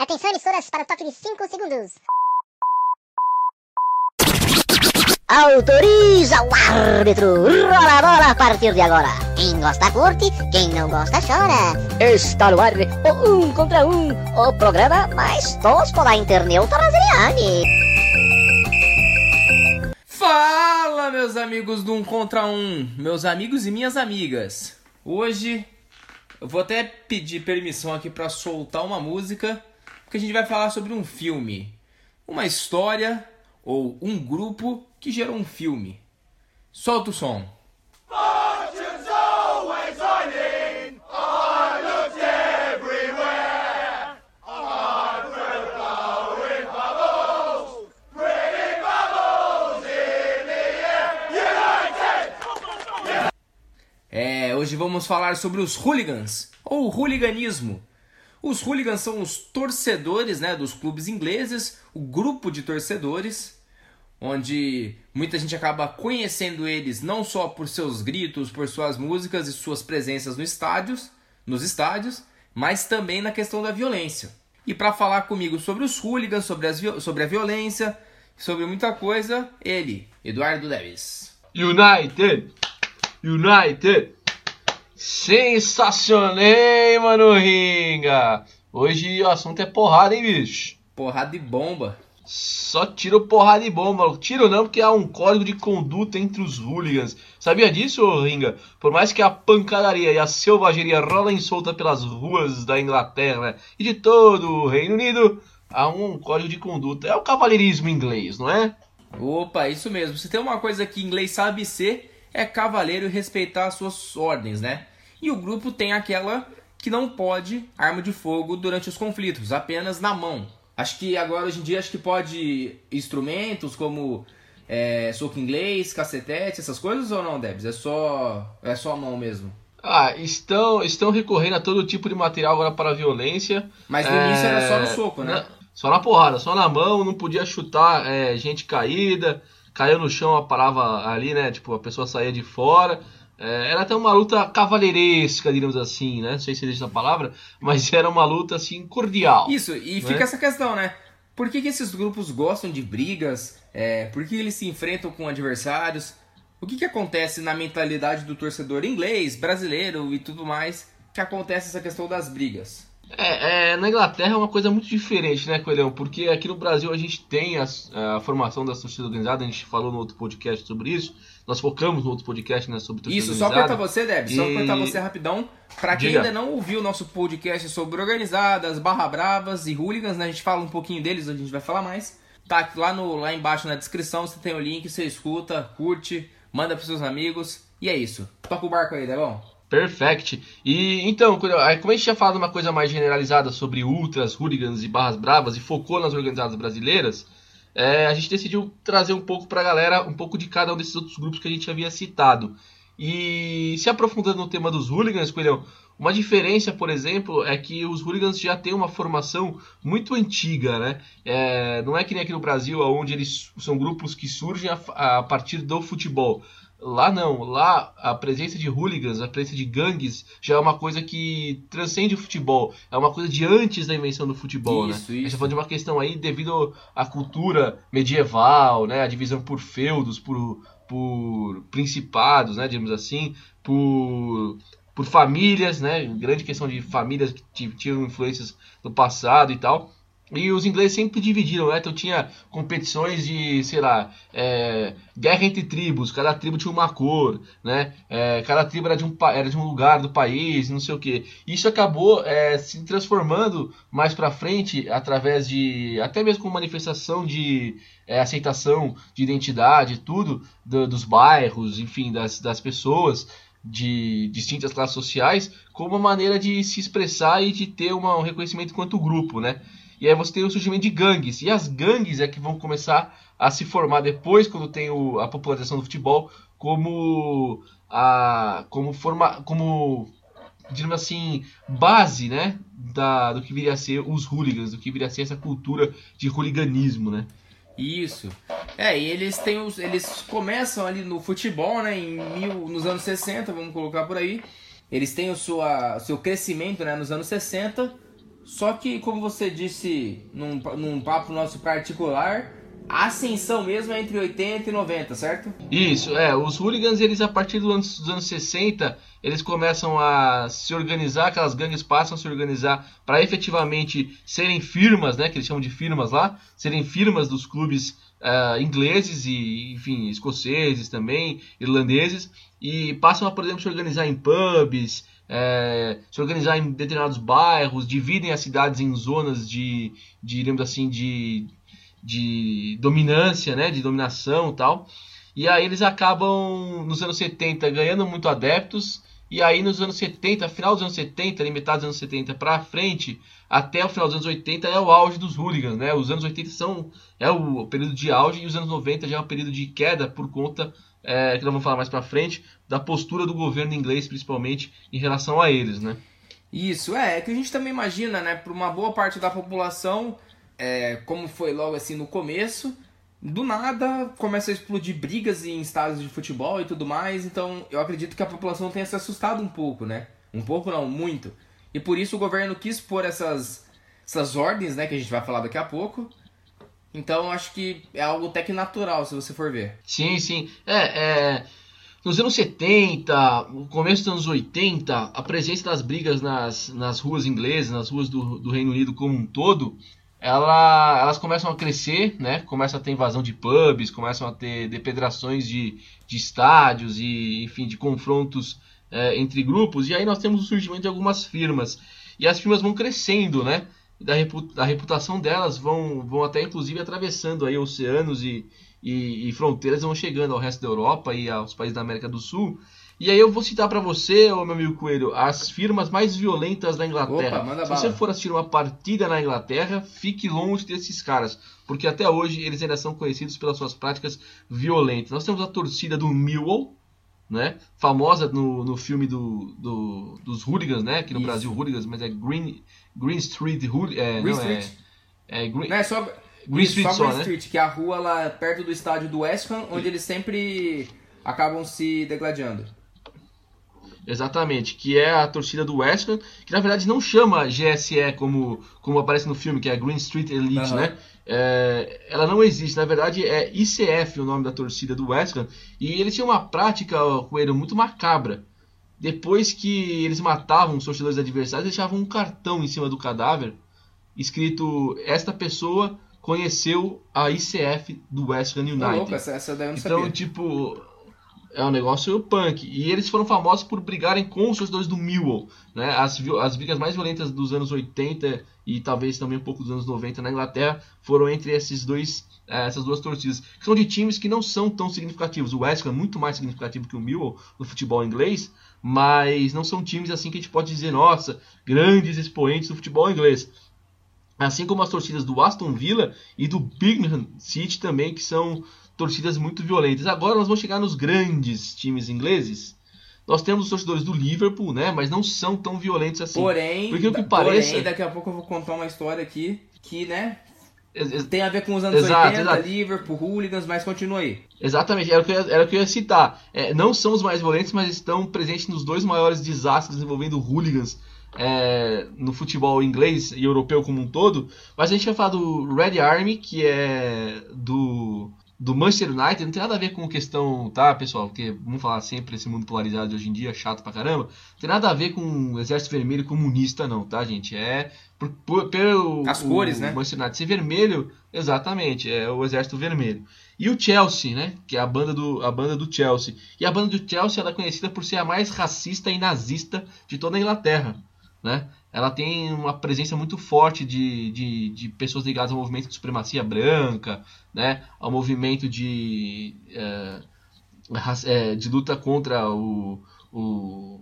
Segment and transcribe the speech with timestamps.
[0.00, 1.92] Atenção, emissoras, para o toque de 5 segundos.
[5.28, 7.42] Autoriza o árbitro.
[7.42, 9.10] Rola a bola a partir de agora.
[9.36, 11.76] Quem gosta curte, quem não gosta chora.
[12.14, 17.66] Está no ar o um contra um, o programa mais tosco da internet brasileira.
[20.06, 24.78] Fala, meus amigos do um contra um, meus amigos e minhas amigas.
[25.04, 25.62] Hoje
[26.40, 29.62] eu vou até pedir permissão aqui para soltar uma música,
[30.10, 31.72] porque a gente vai falar sobre um filme,
[32.26, 33.24] uma história
[33.62, 36.00] ou um grupo que gerou um filme.
[36.72, 37.48] Solta o som.
[54.10, 57.80] É, hoje vamos falar sobre os hooligans, ou hooliganismo.
[58.42, 63.60] Os hooligans são os torcedores né, dos clubes ingleses, o grupo de torcedores,
[64.20, 69.52] onde muita gente acaba conhecendo eles não só por seus gritos, por suas músicas e
[69.52, 71.10] suas presenças no estádios,
[71.46, 72.22] nos estádios,
[72.54, 74.30] mas também na questão da violência.
[74.66, 77.96] E para falar comigo sobre os hooligans, sobre, as, sobre a violência,
[78.36, 81.38] sobre muita coisa, ele, Eduardo Leves.
[81.54, 82.54] United!
[83.22, 84.14] United!
[85.02, 88.44] Sensacionei, mano Ringa!
[88.70, 90.76] Hoje o assunto é porrada, hein, bicho?
[90.94, 91.96] Porrada de bomba.
[92.26, 94.14] Só tiro porrada e bomba.
[94.18, 97.16] Tiro não, porque há um código de conduta entre os hooligans.
[97.38, 98.58] Sabia disso, Ringa?
[98.78, 103.84] Por mais que a pancadaria e a selvageria rolem solta pelas ruas da Inglaterra e
[103.84, 107.08] de todo o Reino Unido, há um código de conduta.
[107.08, 108.76] É o cavalheirismo inglês, não é?
[109.18, 110.18] Opa, isso mesmo.
[110.18, 114.60] Se tem uma coisa que inglês sabe ser, é cavaleiro e respeitar as suas ordens,
[114.60, 114.88] né?
[115.20, 116.46] E o grupo tem aquela
[116.78, 120.46] que não pode arma de fogo durante os conflitos, apenas na mão.
[120.76, 124.24] Acho que agora, hoje em dia, acho que pode instrumentos como
[124.66, 127.66] é, soco inglês, cacetete, essas coisas ou não, Debs?
[127.66, 129.52] É só, é só a mão mesmo?
[129.82, 133.68] Ah, estão, estão recorrendo a todo tipo de material agora para a violência.
[133.88, 134.26] Mas no é...
[134.28, 135.44] início era só no soco, né?
[135.74, 139.42] Só na porrada, só na mão, não podia chutar é, gente caída,
[139.72, 141.50] caiu no chão, a parava ali, né?
[141.50, 143.00] Tipo, a pessoa saía de fora.
[143.40, 146.32] É, era até uma luta cavalheiresca, digamos assim, né?
[146.32, 149.50] Não sei se existe essa palavra, mas era uma luta assim cordial.
[149.50, 150.00] Isso, e né?
[150.06, 150.94] fica essa questão, né?
[151.34, 153.58] Por que, que esses grupos gostam de brigas?
[153.72, 156.12] É, por que eles se enfrentam com adversários?
[156.60, 161.68] O que, que acontece na mentalidade do torcedor inglês, brasileiro e tudo mais que acontece
[161.68, 162.86] essa questão das brigas?
[163.16, 165.90] É, é, na Inglaterra é uma coisa muito diferente, né, Coelhão?
[165.90, 167.64] Porque aqui no Brasil a gente tem a,
[168.16, 171.14] a formação da torcida organizada, a gente falou no outro podcast sobre isso.
[171.50, 173.54] Nós focamos no outro podcast né, sobre torcida Isso, organizada.
[173.54, 174.36] só cortar você, Deb, e...
[174.36, 175.48] só cortar você rapidão.
[175.80, 176.20] Pra quem Diga.
[176.20, 180.26] ainda não ouviu o nosso podcast sobre organizadas, barra bravas e hooligans, né?
[180.26, 182.20] A gente fala um pouquinho deles, a gente vai falar mais.
[182.46, 186.76] Tá lá, no, lá embaixo na descrição, você tem o link, você escuta, curte, manda
[186.76, 187.64] pros seus amigos.
[187.82, 188.28] E é isso.
[188.42, 189.44] Toca o barco aí, tá bom?
[189.68, 190.60] Perfect.
[190.64, 194.88] E então, como a gente tinha falado uma coisa mais generalizada sobre ultras, hooligans e
[194.88, 197.26] barras bravas e focou nas organizadas brasileiras,
[197.74, 200.76] é, a gente decidiu trazer um pouco para a galera um pouco de cada um
[200.76, 202.54] desses outros grupos que a gente havia citado.
[202.98, 205.64] E se aprofundando no tema dos hooligans, Coelhão,
[205.98, 211.00] uma diferença, por exemplo, é que os hooligans já têm uma formação muito antiga, né?
[211.24, 215.18] É, não é que nem aqui no Brasil, onde eles são grupos que surgem a,
[215.18, 216.42] a partir do futebol.
[216.82, 221.02] Lá não, lá a presença de hooligans, a presença de gangues já é uma coisa
[221.02, 222.74] que transcende o futebol.
[222.90, 224.96] É uma coisa de antes da invenção do futebol, isso, né?
[224.96, 225.12] Isso.
[225.12, 229.02] A gente tá falando de uma questão aí devido à cultura medieval, né?
[229.02, 232.66] A divisão por feudos, por, por principados, né?
[232.66, 234.56] Digamos assim, por,
[234.94, 236.04] por famílias, né?
[236.06, 239.92] Grande questão de famílias que tinham influências no passado e tal.
[240.32, 241.78] E os ingleses sempre dividiram, né?
[241.78, 247.40] Então tinha competições de, sei lá, é, guerra entre tribos, cada tribo tinha uma cor,
[247.64, 247.94] né?
[248.08, 250.98] É, cada tribo era de, um, era de um lugar do país, não sei o
[250.98, 251.26] que.
[251.46, 257.76] Isso acabou é, se transformando mais para frente através de, até mesmo com manifestação de
[258.06, 263.26] é, aceitação de identidade, tudo, do, dos bairros, enfim, das, das pessoas
[263.64, 268.22] de distintas classes sociais, como uma maneira de se expressar e de ter uma, um
[268.22, 269.60] reconhecimento quanto grupo, né?
[270.00, 271.42] E aí você tem o surgimento de gangues.
[271.42, 275.28] E as gangues é que vão começar a se formar depois, quando tem o, a
[275.28, 280.12] popularização do futebol, como a como forma como
[280.70, 285.08] digamos assim base né da, do que viria a ser os hooligans do que viria
[285.08, 287.26] a ser essa cultura de hooliganismo né?
[287.76, 288.28] Isso.
[288.78, 293.02] É e eles têm os eles começam ali no futebol né em mil, nos anos
[293.02, 294.42] 60 vamos colocar por aí.
[294.92, 297.92] Eles têm o sua seu crescimento né nos anos 60
[298.50, 302.52] Só que, como você disse num, num papo nosso particular,
[302.88, 305.54] a ascensão mesmo é entre 80 e 90, certo?
[305.70, 306.34] Isso, é.
[306.34, 311.28] Os hooligans, eles a partir dos anos, dos anos 60, eles começam a se organizar,
[311.28, 315.28] aquelas gangues passam a se organizar para efetivamente serem firmas, né?
[315.28, 320.88] Que eles chamam de firmas lá, serem firmas dos clubes uh, ingleses e, enfim, escoceses
[320.88, 322.28] também, irlandeses,
[322.60, 327.86] e passam a, por exemplo, se organizar em pubs, é, se organizar em determinados bairros,
[327.86, 331.46] dividem as cidades em zonas de, de digamos assim, de
[332.02, 334.88] de dominância, né, de dominação e tal.
[335.36, 340.48] E aí eles acabam nos anos 70 ganhando muito adeptos e aí nos anos 70,
[340.48, 344.16] final dos anos 70, ali metade dos anos 70 para frente, até o final dos
[344.16, 345.94] anos 80 é o auge dos hooligans, né?
[345.94, 349.20] Os anos 80 são é o período de auge e os anos 90 já é
[349.20, 352.78] o período de queda por conta é, que nós vamos falar mais para frente da
[352.78, 355.96] postura do governo inglês, principalmente em relação a eles, né?
[356.52, 358.34] Isso é, é que a gente também imagina, né?
[358.34, 360.16] Para uma boa parte da população
[360.60, 362.76] é, como foi logo assim no começo,
[363.22, 367.80] do nada começa a explodir brigas em estádios de futebol e tudo mais, então eu
[367.80, 370.08] acredito que a população tenha se assustado um pouco, né?
[370.34, 371.32] Um pouco não, muito.
[371.72, 373.66] E por isso o governo quis pôr essas,
[374.06, 376.10] essas ordens, né, que a gente vai falar daqui a pouco.
[376.92, 379.78] Então acho que é algo até que natural, se você for ver.
[379.84, 380.50] Sim, sim.
[380.66, 381.46] É, é...
[382.04, 387.26] Nos anos 70, no começo dos anos 80, a presença das brigas nas, nas ruas
[387.26, 389.76] inglesas, nas ruas do, do Reino Unido como um todo,
[390.18, 392.40] ela, elas começam a crescer, né?
[392.40, 397.66] Começa a ter invasão de pubs, começam a ter depedrações de, de estádios e, enfim,
[397.66, 398.58] de confrontos
[398.90, 399.88] é, entre grupos.
[399.88, 401.80] E aí nós temos o surgimento de algumas firmas.
[402.18, 403.66] E as firmas vão crescendo, né?
[404.00, 404.14] Da,
[404.54, 408.46] da reputação delas vão, vão até inclusive atravessando aí oceanos e,
[408.82, 412.18] e, e fronteiras, vão chegando ao resto da Europa e aos países da América do
[412.18, 412.58] Sul.
[412.98, 416.76] E aí eu vou citar para você, ô meu amigo Coelho, as firmas mais violentas
[416.76, 417.42] da Inglaterra.
[417.42, 417.76] Opa, Se bala.
[417.76, 422.60] você for assistir uma partida na Inglaterra, fique longe desses caras, porque até hoje eles
[422.60, 424.20] ainda são conhecidos pelas suas práticas
[424.50, 425.12] violentas.
[425.12, 426.76] Nós temos a torcida do Millwall,
[427.28, 427.56] né?
[427.78, 430.98] Famosa no, no filme do, do dos hooligans, né?
[430.98, 431.26] Aqui no Isso.
[431.26, 432.62] Brasil, hooligans, mas é Green,
[433.00, 433.98] Green Street Hooligans.
[433.98, 434.66] É, Green não, Street.
[435.26, 436.12] É, é Green, não, é só...
[436.46, 437.20] Green Street só, Green né?
[437.20, 440.88] Street, que é a rua lá perto do estádio do West Ham, onde eles sempre
[441.24, 442.66] acabam se degladiando.
[444.06, 448.64] Exatamente, que é a torcida do West Ham, que na verdade não chama GSE como,
[448.80, 450.76] como aparece no filme, que é Green Street Elite, uhum.
[450.76, 450.96] né?
[451.26, 455.46] É, ela não existe, na verdade é ICF o nome da torcida do West Ham,
[455.78, 456.98] e eles tinham uma prática,
[457.28, 458.44] Coelho, muito macabra.
[459.00, 463.54] Depois que eles matavam os torcedores adversários, deixavam um cartão em cima do cadáver,
[464.14, 468.96] escrito: Esta pessoa conheceu a ICF do West Ham United.
[468.96, 470.12] louco, essa, essa daí eu não então, sabia.
[470.12, 470.78] tipo,
[471.52, 472.66] é um negócio punk.
[472.66, 475.48] E eles foram famosos por brigarem com os torcedores do Millwall.
[475.74, 475.90] Né?
[475.90, 479.86] As, as brigas mais violentas dos anos 80 e talvez também um pouco dos anos
[479.86, 483.40] 90 na Inglaterra foram entre esses dois, eh, essas duas torcidas.
[483.40, 485.52] Que são de times que não são tão significativos.
[485.52, 489.64] O West Ham é muito mais significativo que o Millwall no futebol inglês, mas não
[489.64, 493.50] são times assim que a gente pode dizer, nossa, grandes expoentes do futebol inglês.
[494.38, 498.64] Assim como as torcidas do Aston Villa e do Birmingham City também, que são
[498.96, 500.06] torcidas muito violentas.
[500.06, 502.74] Agora nós vamos chegar nos grandes times ingleses.
[503.26, 504.90] Nós temos os torcedores do Liverpool, né?
[504.90, 506.40] Mas não são tão violentos assim.
[506.40, 507.68] Porém, Porque o que parece...
[507.68, 510.38] porém daqui a pouco eu vou contar uma história aqui que, né,
[511.28, 512.68] tem a ver com os anos exato, 80, exato.
[512.68, 514.40] Liverpool, Hooligans, mas continua aí.
[514.60, 516.42] Exatamente, era o que eu ia, era o que eu ia citar.
[516.52, 520.98] É, não são os mais violentos, mas estão presentes nos dois maiores desastres envolvendo Hooligans
[521.38, 524.48] é, no futebol inglês e europeu como um todo.
[524.76, 529.50] Mas a gente vai falar do Red Army, que é do do Manchester United não
[529.50, 531.28] tem nada a ver com questão, tá, pessoal?
[531.28, 534.24] Porque vamos falar sempre esse mundo polarizado de hoje em dia, chato pra caramba.
[534.24, 537.56] Não tem nada a ver com o Exército Vermelho comunista, não, tá, gente?
[537.56, 539.92] É por, por, pelo as cores, o né?
[539.92, 543.24] Manchester United ser vermelho, exatamente, é o Exército Vermelho.
[543.58, 544.52] E o Chelsea, né?
[544.66, 546.36] Que é a banda do a banda do Chelsea.
[546.60, 549.86] E a banda do Chelsea ela é conhecida por ser a mais racista e nazista
[550.06, 550.96] de toda a Inglaterra,
[551.42, 551.66] né?
[551.92, 556.42] Ela tem uma presença muito forte de, de, de, pessoas ligadas ao movimento de supremacia
[556.42, 559.56] branca, né, ao movimento de,
[561.24, 564.00] é, de luta contra o, o,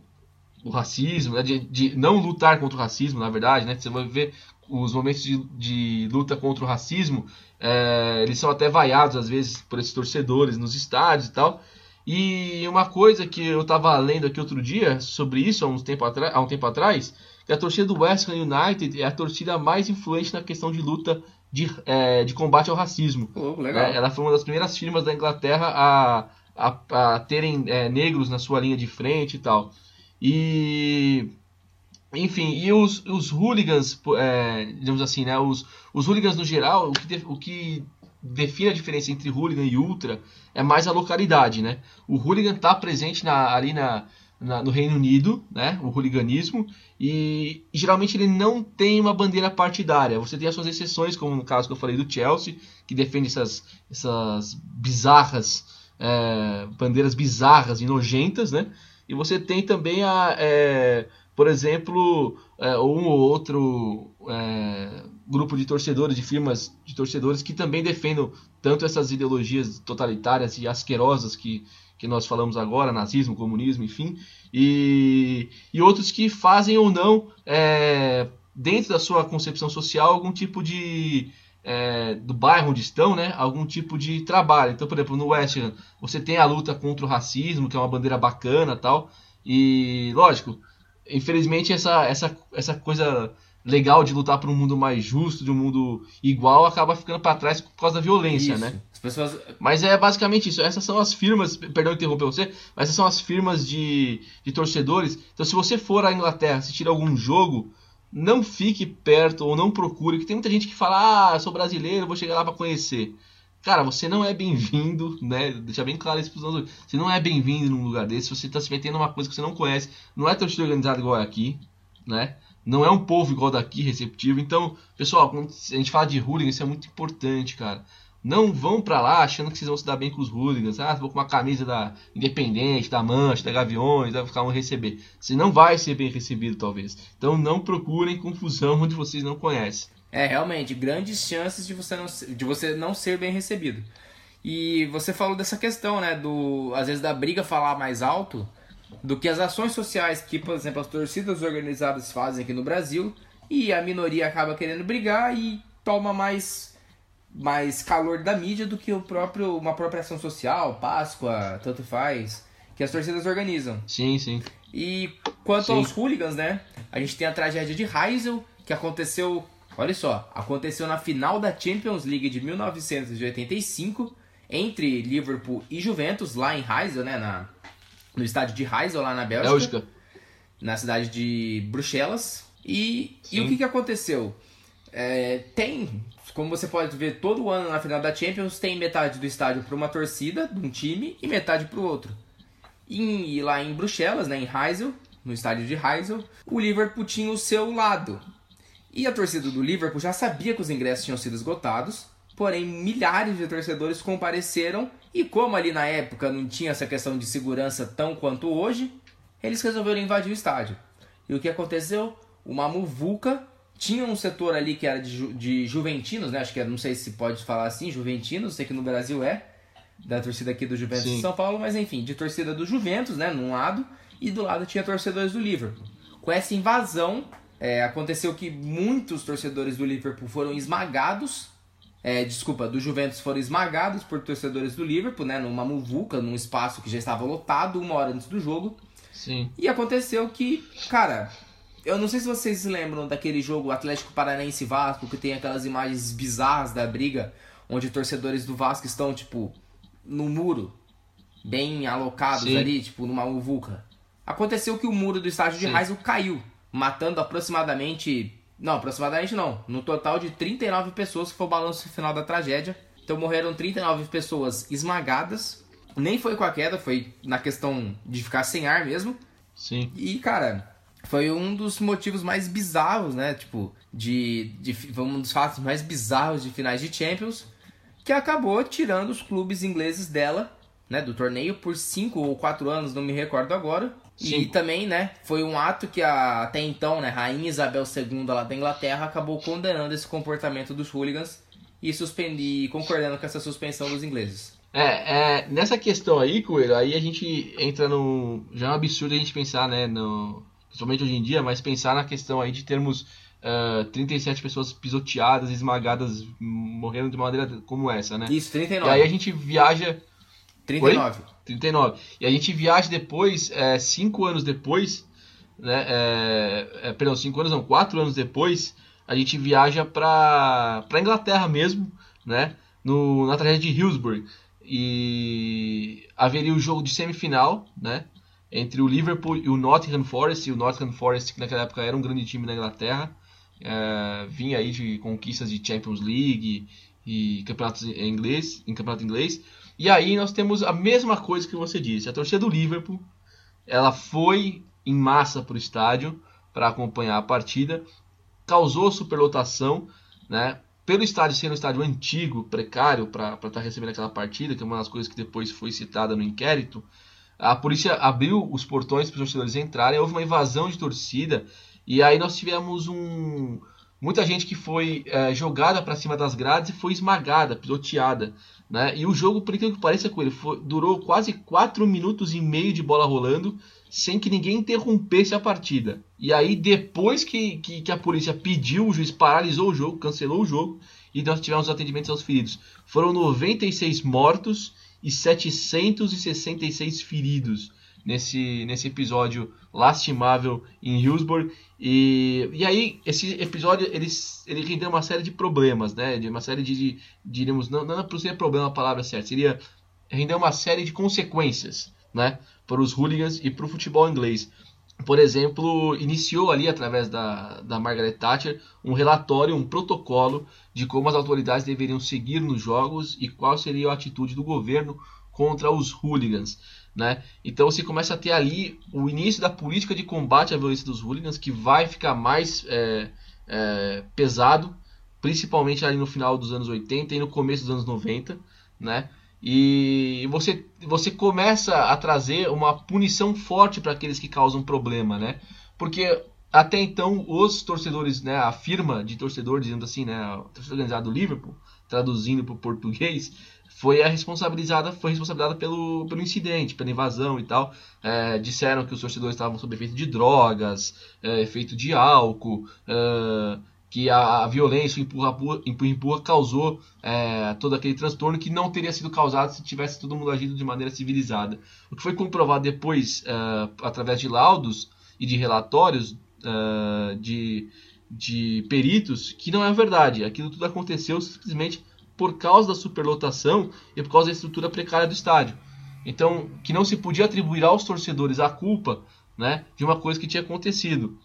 [0.63, 4.07] o racismo, né, de, de, não lutar contra o racismo, na verdade, né, você vai
[4.07, 4.35] ver
[4.69, 7.27] os momentos de, de luta contra o racismo,
[7.59, 11.63] é, eles são até vaiados às vezes por esses torcedores nos estádios e tal,
[12.07, 16.05] e uma coisa que eu estava lendo aqui outro dia sobre isso, há, uns tempo
[16.05, 17.15] há um tempo atrás,
[17.49, 20.83] que a torcida do West Ham United é a torcida mais influente na questão de
[20.83, 23.31] luta de, é, de combate ao racismo.
[23.35, 23.67] Oh.
[23.67, 28.29] É, ela foi uma das primeiras firmas da Inglaterra a, a, a terem é, negros
[28.29, 29.73] na sua linha de frente e tal.
[30.21, 31.31] E
[32.13, 35.39] enfim, e os, os hooligans, é, digamos assim, né?
[35.39, 35.65] Os,
[35.95, 37.83] os hooligans no geral, o que, de, o que
[38.23, 40.21] define a diferença entre hooligan e ultra
[40.55, 41.79] é mais a localidade, né?
[42.07, 44.05] O hooligan está presente na, ali na,
[44.41, 45.79] na, no Reino Unido, né?
[45.83, 46.67] O hooliganismo,
[46.99, 50.19] e, e, geralmente ele não tem uma bandeira partidária.
[50.19, 53.27] Você tem as suas exceções, como no caso que eu falei do Chelsea, que defende
[53.27, 55.65] essas, essas bizarras,
[55.99, 58.67] é, bandeiras bizarras e nojentas, né?
[59.09, 60.37] E você tem também a.
[60.39, 67.43] É, por exemplo, é, um ou outro é, grupo de torcedores, de firmas de torcedores
[67.43, 68.31] que também defendem
[68.61, 71.65] tanto essas ideologias totalitárias e asquerosas que,
[71.99, 74.17] que nós falamos agora, nazismo, comunismo, enfim,
[74.53, 80.63] e, e outros que fazem ou não, é, dentro da sua concepção social, algum tipo
[80.63, 81.31] de.
[81.65, 84.73] É, do bairro onde estão, né, algum tipo de trabalho.
[84.73, 85.59] Então, por exemplo, no West
[86.01, 89.11] você tem a luta contra o racismo, que é uma bandeira bacana tal.
[89.45, 90.59] E, lógico,
[91.11, 93.35] infelizmente essa, essa, essa coisa
[93.69, 97.37] legal de lutar por um mundo mais justo, de um mundo igual, acaba ficando para
[97.37, 98.61] trás por causa da violência, Isso.
[98.61, 98.81] né?
[98.93, 99.39] As pessoas.
[99.61, 100.61] Mas é basicamente isso.
[100.61, 105.19] Essas são as firmas, perdão interromper você, mas essas são as firmas de, de torcedores.
[105.35, 107.71] Então, se você for à Inglaterra assistir algum jogo,
[108.13, 111.53] não fique perto ou não procure, que tem muita gente que fala: "Ah, eu sou
[111.53, 113.15] brasileiro, vou chegar lá para conhecer".
[113.63, 115.53] Cara, você não é bem-vindo, né?
[115.53, 116.71] Deixar bem claro isso pros nossos.
[116.87, 118.31] Você não é bem-vindo num lugar desse.
[118.31, 119.91] Você tá se metendo numa coisa que você não conhece.
[120.17, 121.59] Não é torcida organizada igual aqui,
[122.07, 122.37] né?
[122.69, 124.39] Não é um povo igual daqui, receptivo.
[124.39, 127.83] Então, pessoal, quando a gente fala de hooligan, isso é muito importante, cara.
[128.23, 130.79] Não vão para lá achando que vocês vão se dar bem com os hooligans.
[130.79, 135.03] Ah, vou com uma camisa da Independente, da Mancha, da Gaviões, vai ficar um receber.
[135.19, 136.95] Você não vai ser bem recebido, talvez.
[137.17, 139.89] Então não procurem confusão onde vocês não conhecem.
[140.13, 143.83] É, realmente, grandes chances de você não, de você não ser bem recebido.
[144.45, 148.47] E você falou dessa questão, né, do às vezes da briga falar mais alto
[149.03, 153.15] do que as ações sociais que, por exemplo, as torcidas organizadas fazem aqui no Brasil,
[153.51, 156.77] e a minoria acaba querendo brigar e toma mais
[157.35, 162.45] mais calor da mídia do que o próprio uma própria ação social, Páscoa, tanto faz,
[162.75, 163.81] que as torcidas organizam.
[163.87, 164.43] Sim, sim.
[164.73, 165.11] E
[165.45, 165.73] quanto Sim.
[165.75, 166.61] aos hooligans, né?
[166.91, 169.45] A gente tem a tragédia de Heysel, que aconteceu,
[169.77, 174.15] olha só, aconteceu na final da Champions League de 1985
[174.51, 177.49] entre Liverpool e Juventus lá em Heysel, né, na
[178.19, 179.85] no estádio de Heysel lá na Bélgica, Bélgica.
[180.61, 182.45] na cidade de Bruxelas.
[182.65, 184.35] E, e o que, que aconteceu?
[184.93, 189.27] É, tem, como você pode ver, todo ano na final da Champions tem metade do
[189.27, 192.13] estádio para uma torcida de um time e metade para o outro.
[192.87, 194.93] E, e lá em Bruxelas, né, em Heysel,
[195.25, 198.21] no estádio de Heysel, o Liverpool tinha o seu lado.
[198.93, 203.37] E a torcida do Liverpool já sabia que os ingressos tinham sido esgotados, porém milhares
[203.37, 208.15] de torcedores compareceram e como ali na época não tinha essa questão de segurança tão
[208.15, 208.93] quanto hoje,
[209.43, 210.77] eles resolveram invadir o estádio.
[211.29, 212.17] E o que aconteceu?
[212.45, 213.43] Uma muvuca
[213.79, 216.41] tinha um setor ali que era de, ju- de juventinos, né?
[216.41, 219.45] Acho que era, não sei se pode falar assim, juventinos, sei que no Brasil é,
[219.99, 221.21] da torcida aqui do Juventus de Sim.
[221.21, 223.31] São Paulo, mas enfim, de torcida do Juventus, né?
[223.33, 223.87] Num lado,
[224.21, 225.87] e do lado tinha torcedores do Liverpool.
[226.21, 227.25] Com essa invasão,
[227.61, 231.49] é, aconteceu que muitos torcedores do Liverpool foram esmagados
[232.09, 236.81] é, desculpa, do Juventus foram esmagados por torcedores do Liverpool, né, numa muvuca, num espaço
[236.81, 238.79] que já estava lotado uma hora antes do jogo.
[239.13, 239.53] Sim.
[239.59, 241.31] E aconteceu que, cara,
[241.85, 245.67] eu não sei se vocês se lembram daquele jogo Atlético Paranaense Vasco, que tem aquelas
[245.67, 247.35] imagens bizarras da briga,
[247.69, 249.53] onde torcedores do Vasco estão, tipo,
[250.03, 250.73] no muro,
[251.45, 252.57] bem alocados Sim.
[252.57, 253.85] ali, tipo, numa muvuca.
[254.27, 255.77] Aconteceu que o muro do estádio de Sim.
[255.77, 258.35] Heysel caiu, matando aproximadamente.
[258.59, 259.65] Não, aproximadamente não.
[259.69, 262.77] No total de 39 pessoas, que foi o balanço final da tragédia.
[263.03, 265.65] Então morreram 39 pessoas esmagadas.
[265.97, 269.17] Nem foi com a queda, foi na questão de ficar sem ar mesmo.
[269.55, 269.93] Sim.
[269.97, 273.35] E, cara, foi um dos motivos mais bizarros, né?
[273.35, 274.75] Tipo, de, de.
[274.75, 277.47] Foi um dos fatos mais bizarros de finais de Champions.
[278.05, 280.57] Que acabou tirando os clubes ingleses dela,
[280.89, 281.01] né?
[281.01, 283.95] Do torneio por 5 ou 4 anos, não me recordo agora.
[284.21, 285.11] E também, né?
[285.23, 287.09] Foi um ato que a, até então, né?
[287.09, 291.43] Rainha Isabel II lá da Inglaterra acabou condenando esse comportamento dos hooligans
[291.83, 294.59] e, suspendi, e concordando com essa suspensão dos ingleses.
[294.73, 298.45] É, é, nessa questão aí, Coelho, aí a gente entra no.
[298.53, 299.87] Já é um absurdo a gente pensar, né?
[299.87, 303.07] No, principalmente hoje em dia, mas pensar na questão aí de termos
[303.43, 308.27] ah, 37 pessoas pisoteadas, esmagadas, morrendo de maneira como essa, né?
[308.31, 308.91] Isso, E 39.
[308.91, 309.97] aí a gente viaja.
[310.69, 311.23] 39.
[311.45, 311.99] 39.
[312.21, 315.05] E a gente viaja depois, é, cinco anos depois,
[315.59, 315.85] né?
[315.89, 321.49] É, é, perdão, cinco anos não, quatro anos depois, a gente viaja para para Inglaterra
[321.49, 321.91] mesmo,
[322.25, 322.55] né?
[322.85, 324.25] No, na tragédia de Hillsborough.
[324.63, 328.05] E haveria o jogo de semifinal, né?
[328.51, 330.49] entre o Liverpool e o Nottingham Forest.
[330.49, 333.15] E o Nottingham Forest, que naquela época era um grande time na Inglaterra,
[333.61, 336.67] é, vinha aí de conquistas de Champions League
[337.07, 339.43] e campeonatos em inglês, em campeonato inglês.
[339.79, 342.09] E aí nós temos a mesma coisa que você disse.
[342.09, 343.01] A torcida do Liverpool,
[343.67, 346.21] ela foi em massa para o estádio
[346.53, 347.85] para acompanhar a partida,
[348.47, 349.89] causou superlotação,
[350.29, 350.61] né?
[350.85, 354.67] Pelo estádio ser um estádio antigo, precário para estar tá recebendo aquela partida, que é
[354.67, 356.83] uma das coisas que depois foi citada no inquérito,
[357.39, 361.47] a polícia abriu os portões para os torcedores entrarem, houve uma invasão de torcida
[361.87, 363.61] e aí nós tivemos um
[364.01, 368.33] muita gente que foi é, jogada para cima das grades e foi esmagada, pisoteada.
[368.71, 368.97] Né?
[368.97, 372.41] E o jogo, por incrível que pareça com ele, foi, durou quase 4 minutos e
[372.41, 373.59] meio de bola rolando,
[373.91, 376.03] sem que ninguém interrompesse a partida.
[376.19, 380.43] E aí, depois que, que, que, a polícia pediu, o juiz paralisou o jogo, cancelou
[380.43, 380.79] o jogo,
[381.15, 382.59] e nós tivemos atendimentos aos feridos.
[382.85, 387.73] Foram 96 mortos e 766 feridos
[388.09, 391.51] nesse, nesse episódio lastimável em Hillsborough.
[391.79, 394.09] E, e aí, esse episódio ele,
[394.47, 396.19] ele rendeu uma série de problemas, né?
[396.19, 399.61] De uma série de, de diríamos, não, não seria problema a palavra certa, seria
[400.09, 402.39] render uma série de consequências, né?
[402.67, 404.51] Para os hooligans e para o futebol inglês.
[405.05, 411.11] Por exemplo, iniciou ali, através da, da Margaret Thatcher, um relatório, um protocolo de como
[411.11, 414.99] as autoridades deveriam seguir nos jogos e qual seria a atitude do governo
[415.31, 416.59] contra os hooligans.
[416.99, 417.23] Né?
[417.45, 421.01] Então você começa a ter ali o início da política de combate à violência dos
[421.01, 423.09] hooligans, que vai ficar mais é,
[423.47, 424.75] é, pesado,
[425.21, 428.37] principalmente ali no final dos anos 80 e no começo dos anos 90.
[428.81, 429.09] Né?
[429.41, 435.17] E você, você começa a trazer uma punição forte para aqueles que causam problema.
[435.21, 435.41] Né?
[435.79, 440.75] Porque até então os torcedores, né, a firma de torcedor, dizendo assim, né, a torcida
[440.75, 441.55] organizada do Liverpool,
[441.89, 443.33] traduzindo para o português,
[443.79, 447.73] foi a responsabilizada, foi responsabilizada pelo, pelo incidente, pela invasão e tal.
[448.03, 453.59] É, disseram que os torcedores estavam sob efeito de drogas, é, efeito de álcool, é,
[453.91, 455.31] que a, a, violência, o empurra,
[455.65, 460.17] empurra, empurra causou é, todo aquele transtorno que não teria sido causado se tivesse todo
[460.17, 461.59] mundo agido de maneira civilizada.
[461.91, 467.69] O que foi comprovado depois, é, através de laudos e de relatórios é, de,
[468.11, 470.25] de peritos, que não é verdade.
[470.25, 471.83] Aquilo tudo aconteceu simplesmente
[472.19, 475.57] por causa da superlotação e por causa da estrutura precária do estádio.
[476.05, 479.01] Então, que não se podia atribuir aos torcedores a culpa
[479.37, 481.17] né, de uma coisa que tinha acontecido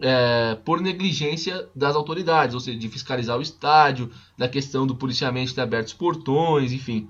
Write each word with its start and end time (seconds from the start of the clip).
é, 0.00 0.54
por 0.64 0.80
negligência 0.80 1.68
das 1.76 1.94
autoridades, 1.94 2.54
ou 2.54 2.60
seja, 2.60 2.78
de 2.78 2.88
fiscalizar 2.88 3.38
o 3.38 3.42
estádio, 3.42 4.10
da 4.36 4.48
questão 4.48 4.86
do 4.86 4.96
policiamento 4.96 5.54
ter 5.54 5.60
aberto 5.60 5.88
os 5.88 5.92
portões, 5.92 6.72
enfim. 6.72 7.08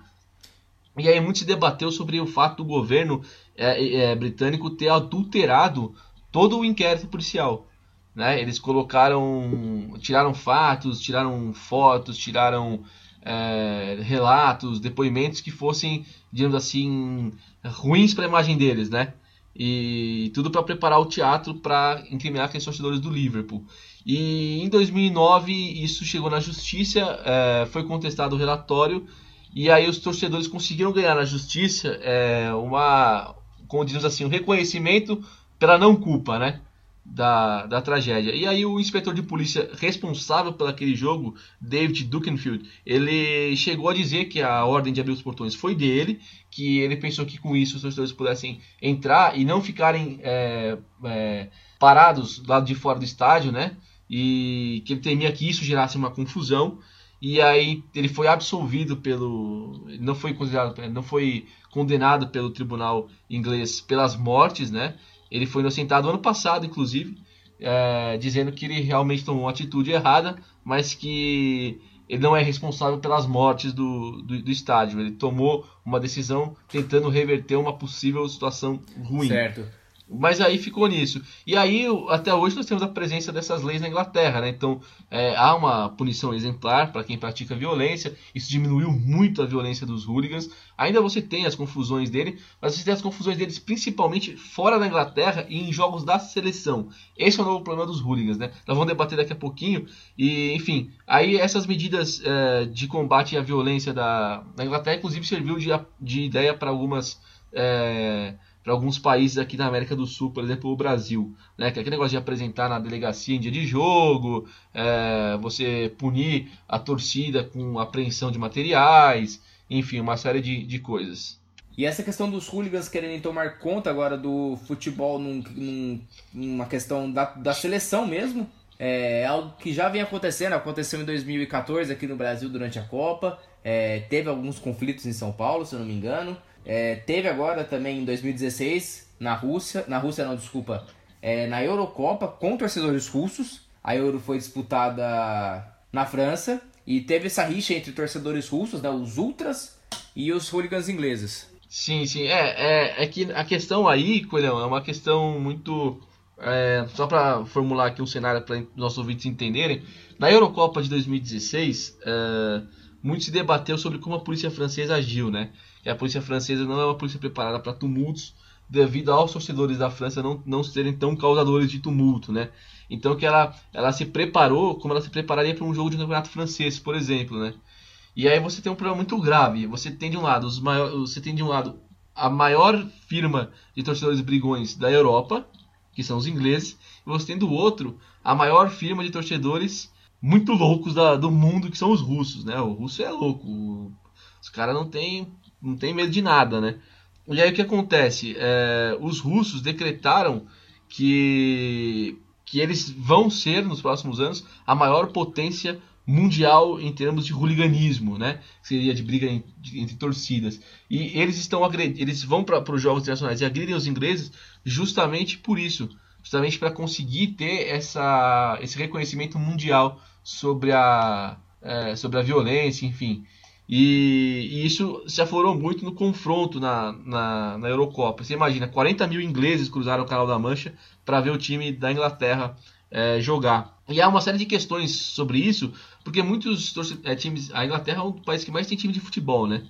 E 0.99 1.09
aí 1.09 1.21
muito 1.21 1.39
se 1.39 1.45
debateu 1.45 1.93
sobre 1.93 2.21
o 2.21 2.27
fato 2.27 2.59
do 2.59 2.65
governo 2.65 3.23
é, 3.57 4.11
é, 4.11 4.17
britânico 4.17 4.71
ter 4.71 4.89
adulterado 4.89 5.95
todo 6.33 6.59
o 6.59 6.65
inquérito 6.65 7.07
policial. 7.07 7.69
Né? 8.13 8.41
Eles 8.41 8.59
colocaram, 8.59 9.95
tiraram 10.01 10.35
fatos, 10.35 11.01
tiraram 11.01 11.55
fotos, 11.55 12.19
tiraram 12.19 12.83
é, 13.23 13.99
relatos, 14.03 14.81
depoimentos 14.81 15.41
que 15.41 15.51
fossem, 15.51 16.05
digamos 16.33 16.57
assim, 16.57 17.33
ruins 17.65 18.15
para 18.15 18.25
a 18.25 18.29
imagem 18.29 18.57
deles, 18.57 18.91
né? 18.91 19.15
E 19.55 20.31
tudo 20.35 20.51
para 20.51 20.63
preparar 20.63 21.01
o 21.01 21.07
teatro 21.07 21.55
para 21.55 22.05
incriminar 22.11 22.47
aqueles 22.47 22.65
torcedores 22.65 23.01
do 23.01 23.11
Liverpool. 23.11 23.65
E 24.07 24.63
em 24.63 24.69
2009 24.69 25.53
isso 25.53 26.05
chegou 26.05 26.31
na 26.31 26.41
justiça, 26.41 27.01
é, 27.25 27.67
foi 27.71 27.85
contestado 27.85 28.35
o 28.35 28.39
relatório 28.39 29.07
e 29.55 29.71
aí 29.71 29.89
os 29.89 29.99
torcedores 29.99 30.47
conseguiram 30.47 30.93
ganhar 30.93 31.15
na 31.15 31.25
justiça 31.25 31.89
é, 32.03 32.53
uma, 32.55 33.35
como 33.67 33.85
dizemos 33.85 34.05
assim, 34.05 34.25
um 34.25 34.29
reconhecimento 34.29 35.23
pela 35.59 35.77
não 35.77 35.97
culpa, 35.97 36.39
né? 36.39 36.61
Da, 37.05 37.67
da 37.67 37.81
tragédia. 37.81 38.35
E 38.35 38.47
aí 38.47 38.65
o 38.65 38.79
inspetor 38.79 39.15
de 39.15 39.23
polícia 39.23 39.71
responsável 39.79 40.53
por 40.53 40.69
aquele 40.69 40.95
jogo, 40.95 41.35
David 41.61 42.05
Dukenfield, 42.05 42.69
ele 42.85 43.57
chegou 43.57 43.89
a 43.89 43.95
dizer 43.95 44.27
que 44.27 44.43
a 44.43 44.65
ordem 44.65 44.93
de 44.93 45.01
abrir 45.01 45.13
os 45.13 45.23
portões 45.23 45.55
foi 45.55 45.75
dele, 45.75 46.21
que 46.51 46.79
ele 46.79 46.97
pensou 46.97 47.27
que 47.27 47.39
com 47.39 47.57
isso 47.57 47.77
os 47.77 47.83
torcedores 47.83 48.13
pudessem 48.13 48.61
entrar 48.81 49.39
e 49.39 49.45
não 49.45 49.63
ficarem 49.63 50.21
é, 50.23 50.79
é, 51.05 51.49
parados 51.79 52.39
do 52.39 52.49
lado 52.49 52.67
de 52.67 52.75
fora 52.75 52.99
do 52.99 53.05
estádio, 53.05 53.51
né? 53.51 53.77
E 54.09 54.83
que 54.85 54.93
ele 54.93 55.01
temia 55.01 55.33
que 55.33 55.49
isso 55.49 55.65
gerasse 55.65 55.97
uma 55.97 56.11
confusão. 56.11 56.79
E 57.23 57.41
aí 57.41 57.85
ele 57.95 58.09
foi 58.09 58.27
absolvido 58.27 58.97
pelo, 58.97 59.87
não 60.01 60.15
foi 60.15 60.33
considerado, 60.33 60.77
não 60.89 61.03
foi 61.03 61.47
condenado 61.71 62.29
pelo 62.29 62.51
tribunal 62.51 63.09
inglês 63.29 63.81
pelas 63.81 64.17
mortes, 64.17 64.71
né? 64.71 64.97
Ele 65.31 65.47
foi 65.47 65.63
inocentado 65.63 66.09
ano 66.09 66.19
passado, 66.19 66.67
inclusive, 66.67 67.17
é, 67.59 68.17
dizendo 68.19 68.53
que 68.53 68.65
ele 68.65 68.81
realmente 68.81 69.25
tomou 69.25 69.45
uma 69.45 69.51
atitude 69.51 69.91
errada, 69.91 70.37
mas 70.65 70.95
que 70.95 71.81
ele 72.09 72.23
não 72.23 72.37
é 72.37 72.43
responsável 72.43 72.99
pelas 72.99 73.27
mortes 73.27 73.73
do, 73.73 74.23
do, 74.23 74.43
do, 74.43 74.51
estádio. 74.51 74.99
Ele 74.99 75.13
tomou 75.13 75.65
uma 75.85 76.01
decisão 76.01 76.57
tentando 76.69 77.09
reverter 77.09 77.57
uma 77.57 77.79
possível 77.79 78.29
situação 78.29 78.81
ruim. 79.05 79.29
Certo. 79.29 79.65
Mas 80.13 80.41
aí 80.41 80.59
ficou 80.59 80.89
nisso. 80.89 81.23
E 81.47 81.57
aí, 81.57 81.87
até 82.09 82.35
hoje, 82.35 82.57
nós 82.57 82.67
temos 82.67 82.83
a 82.83 82.89
presença 82.89 83.31
dessas 83.31 83.63
leis 83.63 83.81
na 83.81 83.87
Inglaterra, 83.87 84.41
né? 84.41 84.49
Então, 84.49 84.81
é, 85.09 85.37
há 85.37 85.55
uma 85.55 85.89
punição 85.91 86.35
exemplar 86.35 86.91
para 86.91 87.05
quem 87.05 87.17
pratica 87.17 87.55
violência. 87.55 88.17
Isso 88.35 88.51
diminuiu 88.51 88.91
muito 88.91 89.41
a 89.41 89.47
violência 89.47 89.87
dos 89.87 90.05
hooligans. 90.05 90.51
Ainda 90.77 91.01
você 91.01 91.23
tem 91.23 91.47
as 91.47 91.55
confusões 91.55 92.11
dele, 92.11 92.41
mas 92.61 92.75
você 92.75 92.85
tem 92.85 92.93
as 92.93 93.01
confusões 93.03 93.39
deles 93.39 93.59
principalmente 93.59 94.37
fora 94.37 94.79
da 94.79 94.87
Inglaterra 94.87 95.47
e 95.49 95.69
em 95.69 95.73
jogos 95.73 96.05
da 96.05 96.19
seleção. 96.19 96.89
Esse 97.17 97.39
é 97.39 97.43
o 97.43 97.47
novo 97.47 97.63
problema 97.63 97.87
dos 97.87 98.01
hooligans, 98.01 98.37
né? 98.37 98.51
Nós 98.67 98.77
vamos 98.77 98.87
debater 98.87 99.17
daqui 99.17 99.33
a 99.33 99.37
pouquinho. 99.37 99.87
E, 100.19 100.53
enfim, 100.55 100.91
aí 101.07 101.37
essas 101.37 101.67
medidas 101.67 102.21
é, 102.25 102.65
de 102.65 102.89
combate 102.89 103.37
à 103.37 103.43
violência 103.43 103.93
da, 103.93 104.43
da 104.57 104.65
Inglaterra, 104.65 104.97
inclusive, 104.97 105.25
serviu 105.25 105.57
de, 105.57 105.69
de 106.01 106.23
ideia 106.23 106.53
para 106.53 106.71
algumas. 106.71 107.21
É, 107.53 108.35
para 108.63 108.73
alguns 108.73 108.99
países 108.99 109.39
aqui 109.39 109.57
da 109.57 109.67
América 109.67 109.97
do 109.97 110.07
Sul, 110.07 110.31
por 110.31 110.45
exemplo, 110.45 110.71
o 110.71 110.77
Brasil, 110.77 111.35
né? 111.57 111.71
Que 111.71 111.79
é 111.79 111.81
aquele 111.81 111.97
negócio 111.97 112.11
de 112.11 112.17
apresentar 112.17 112.69
na 112.69 112.79
delegacia 112.79 113.35
em 113.35 113.41
dia 113.41 113.51
de 113.51 113.67
jogo, 113.67 114.47
é, 114.75 115.37
você 115.41 115.93
punir 115.99 116.51
a 116.69 116.79
torcida 116.79 117.45
com 117.45 117.79
apreensão 117.79 118.31
de 118.31 118.39
materiais, 118.39 119.43
enfim, 119.69 120.01
uma 120.01 120.17
série 120.17 120.41
de, 120.41 120.65
de 120.65 120.79
coisas. 120.79 121.41
E 121.77 121.87
essa 121.87 122.03
questão 122.03 122.29
dos 122.29 122.47
hooligans 122.49 122.89
querendo 122.89 123.23
tomar 123.23 123.59
conta 123.59 123.89
agora 123.89 124.19
do 124.19 124.59
futebol 124.67 125.19
num, 125.19 125.43
num, 125.57 126.01
numa 126.35 126.67
questão 126.67 127.11
da, 127.11 127.25
da 127.25 127.55
seleção 127.55 128.07
mesmo, 128.07 128.47
é 128.79 129.25
algo 129.25 129.55
que 129.59 129.73
já 129.73 129.89
vem 129.89 130.03
acontecendo, 130.03 130.55
aconteceu 130.55 131.01
em 131.01 131.05
2014 131.05 131.93
aqui 131.93 132.07
no 132.07 132.17
Brasil 132.17 132.49
durante 132.49 132.79
a 132.79 132.83
Copa, 132.83 133.39
é, 133.63 134.01
teve 134.01 134.29
alguns 134.29 134.59
conflitos 134.59 135.07
em 135.07 135.13
São 135.13 135.33
Paulo, 135.33 135.65
se 135.65 135.75
eu 135.75 135.79
não 135.79 135.87
me 135.87 135.95
engano, 135.95 136.37
é, 136.65 136.97
teve 136.97 137.29
agora 137.29 137.65
também 137.65 138.01
em 138.01 138.05
2016 138.05 139.11
na 139.19 139.35
Rússia, 139.35 139.85
na 139.89 139.99
Rússia 139.99 140.25
não, 140.25 140.37
desculpa, 140.37 140.87
é, 141.21 141.47
na 141.47 141.63
Eurocopa 141.63 142.29
com 142.29 142.57
torcedores 142.57 143.09
russos. 143.09 143.69
A 143.83 143.97
Euro 143.97 144.21
foi 144.21 144.37
disputada 144.37 145.67
na 145.93 146.05
França 146.07 146.61
e 146.87 147.01
teve 147.01 147.27
essa 147.27 147.45
rixa 147.45 147.75
entre 147.75 147.93
torcedores 147.93 148.49
russos, 148.49 148.83
né, 148.83 148.91
os 148.91 149.17
ultras 149.19 149.79
e 150.15 150.33
os 150.33 150.53
hooligans 150.53 150.89
ingleses. 150.89 151.51
Sim, 151.69 152.05
sim. 152.05 152.25
É, 152.25 152.97
é, 152.99 153.05
é 153.05 153.07
que 153.07 153.31
a 153.33 153.45
questão 153.45 153.87
aí, 153.87 154.25
Coelhão, 154.25 154.59
é 154.61 154.67
uma 154.67 154.83
questão 154.83 155.39
muito. 155.39 156.01
É, 156.43 156.87
só 156.95 157.07
para 157.07 157.45
formular 157.45 157.87
aqui 157.87 158.03
um 158.03 158.07
cenário 158.07 158.43
para 158.43 158.63
nossos 158.75 158.99
ouvintes 158.99 159.27
entenderem. 159.27 159.83
Na 160.19 160.33
Eurocopa 160.33 160.83
de 160.83 160.89
2016, 160.89 161.99
é, 162.05 162.63
muito 163.03 163.25
se 163.25 163.31
debateu 163.31 163.79
sobre 163.79 163.99
como 163.99 164.17
a 164.17 164.21
polícia 164.21 164.51
francesa 164.51 164.97
agiu, 164.97 165.31
né? 165.31 165.51
E 165.85 165.91
a 165.91 165.95
polícia 165.95 166.21
francesa 166.21 166.65
não 166.65 166.81
é 166.81 166.85
uma 166.85 166.97
polícia 166.97 167.19
preparada 167.19 167.59
para 167.59 167.73
tumultos 167.73 168.35
devido 168.69 169.13
aos 169.13 169.33
torcedores 169.33 169.79
da 169.79 169.91
França 169.91 170.23
não, 170.23 170.41
não 170.47 170.63
serem 170.63 170.97
tão 170.97 171.17
causadores 171.17 171.71
de 171.71 171.81
tumulto, 171.81 172.31
né? 172.33 172.51
Então 172.89 173.17
que 173.17 173.27
ela, 173.27 173.55
ela 173.73 173.93
se 173.93 174.07
preparou 174.07 174.77
como 174.77 174.95
ela 174.95 175.01
se 175.01 175.11
prepararia 175.11 175.55
para 175.55 175.65
um 175.65 175.75
jogo 175.75 175.91
de 175.91 175.97
campeonato 175.97 176.29
francês, 176.29 176.79
por 176.79 176.95
exemplo, 176.95 177.39
né? 177.39 177.55
E 178.15 178.29
aí 178.29 178.39
você 178.39 178.63
tem 178.63 178.71
um 178.71 178.77
problema 178.77 178.97
muito 178.97 179.19
grave. 179.21 179.67
Você 179.67 179.91
tem 179.91 180.11
de 180.11 180.17
um 180.17 180.23
lado 180.23 180.47
os 180.47 180.61
maiores, 180.61 180.95
você 180.95 181.21
tem 181.21 181.35
de 181.35 181.43
um 181.43 181.49
lado 181.49 181.81
a 182.15 182.29
maior 182.29 182.87
firma 183.09 183.51
de 183.75 183.83
torcedores 183.83 184.21
brigões 184.21 184.77
da 184.77 184.91
Europa, 184.91 185.47
que 185.93 186.05
são 186.05 186.19
os 186.19 186.27
ingleses, 186.27 186.79
e 187.07 187.09
você 187.09 187.27
tem 187.27 187.39
do 187.39 187.51
outro 187.51 187.99
a 188.23 188.35
maior 188.35 188.71
firma 188.71 189.03
de 189.03 189.11
torcedores 189.11 189.91
muito 190.21 190.53
loucos 190.53 190.95
da, 190.95 191.17
do 191.17 191.31
mundo, 191.31 191.71
que 191.71 191.79
são 191.79 191.91
os 191.91 192.01
russos, 192.01 192.45
né? 192.45 192.61
O 192.61 192.73
russo 192.73 193.03
é 193.03 193.11
louco. 193.11 193.93
Os 194.43 194.49
caras 194.49 194.75
não 194.75 194.89
tem, 194.89 195.33
não 195.63 195.77
tem 195.77 195.95
medo 195.95 196.11
de 196.11 196.23
nada, 196.23 196.61
né? 196.61 196.77
E 197.29 197.41
aí 197.41 197.51
o 197.51 197.55
que 197.55 197.63
acontece? 197.63 198.35
É, 198.39 198.97
os 199.01 199.21
russos 199.21 199.61
decretaram 199.61 200.47
que, 200.89 202.19
que 202.45 202.59
eles 202.61 202.91
vão 202.91 203.31
ser, 203.31 203.65
nos 203.65 203.81
próximos 203.81 204.21
anos, 204.21 204.45
a 204.67 204.75
maior 204.75 205.09
potência 205.09 205.81
mundial 206.07 206.81
em 206.81 206.93
termos 206.93 207.25
de 207.25 207.33
hooliganismo, 207.33 208.19
né? 208.19 208.41
Seria 208.63 208.93
de 208.93 209.03
briga 209.03 209.27
entre 209.29 209.95
torcidas. 209.95 210.61
E 210.91 211.19
eles 211.19 211.37
estão 211.39 211.63
eles 211.75 212.25
vão 212.25 212.43
para 212.43 212.73
os 212.73 212.83
jogos 212.83 213.03
internacionais 213.03 213.41
e 213.41 213.45
agridem 213.45 213.75
os 213.75 213.87
ingleses 213.87 214.33
justamente 214.65 215.39
por 215.39 215.59
isso, 215.59 215.89
justamente 216.23 216.59
para 216.59 216.73
conseguir 216.73 217.29
ter 217.29 217.69
essa, 217.69 218.59
esse 218.61 218.77
reconhecimento 218.77 219.39
mundial 219.39 220.03
sobre 220.23 220.73
a, 220.73 221.37
é, 221.63 221.95
sobre 221.95 222.19
a 222.19 222.23
violência, 222.23 222.87
enfim. 222.87 223.25
E, 223.73 224.49
e, 224.51 224.67
isso 224.67 225.01
se 225.07 225.23
aflorou 225.23 225.55
muito 225.55 225.85
no 225.85 225.93
confronto 225.93 226.59
na, 226.59 226.93
na, 227.05 227.57
na, 227.57 227.69
Eurocopa. 227.69 228.25
Você 228.25 228.35
imagina, 228.35 228.67
40 228.67 229.07
mil 229.07 229.21
ingleses 229.21 229.69
cruzaram 229.69 230.03
o 230.03 230.07
Canal 230.07 230.27
da 230.27 230.37
Mancha 230.37 230.75
para 231.05 231.21
ver 231.21 231.31
o 231.31 231.39
time 231.39 231.71
da 231.71 231.93
Inglaterra 231.93 232.57
é, 232.91 233.21
jogar. 233.21 233.79
E 233.89 234.01
há 234.01 234.09
uma 234.09 234.21
série 234.21 234.39
de 234.39 234.47
questões 234.47 234.91
sobre 234.91 235.39
isso, 235.39 235.73
porque 236.03 236.21
muitos 236.21 236.75
é, 237.05 237.15
times. 237.15 237.55
A 237.55 237.65
Inglaterra 237.65 238.01
é 238.01 238.03
um 238.03 238.13
país 238.13 238.43
que 238.43 238.51
mais 238.51 238.67
tem 238.67 238.77
time 238.77 238.93
de 238.93 238.99
futebol, 238.99 239.47
né? 239.47 239.63